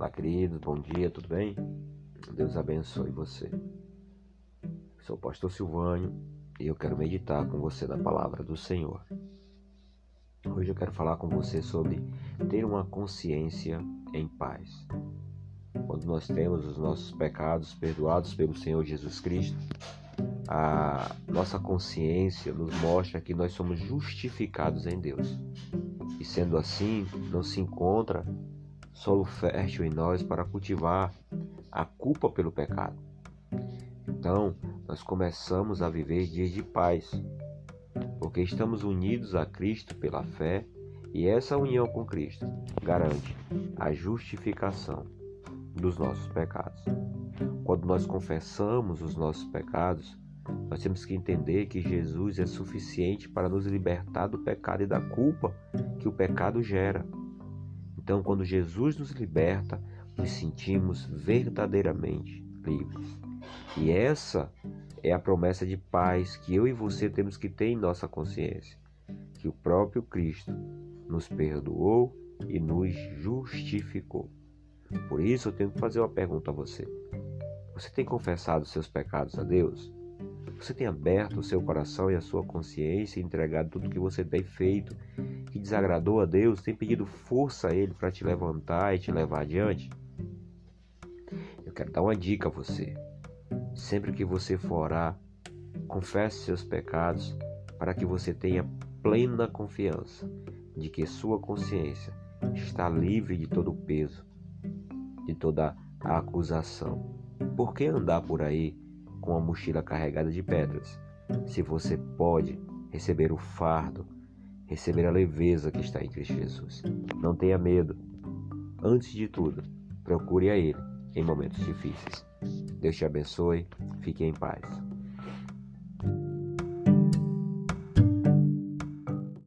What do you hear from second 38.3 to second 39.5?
estamos unidos a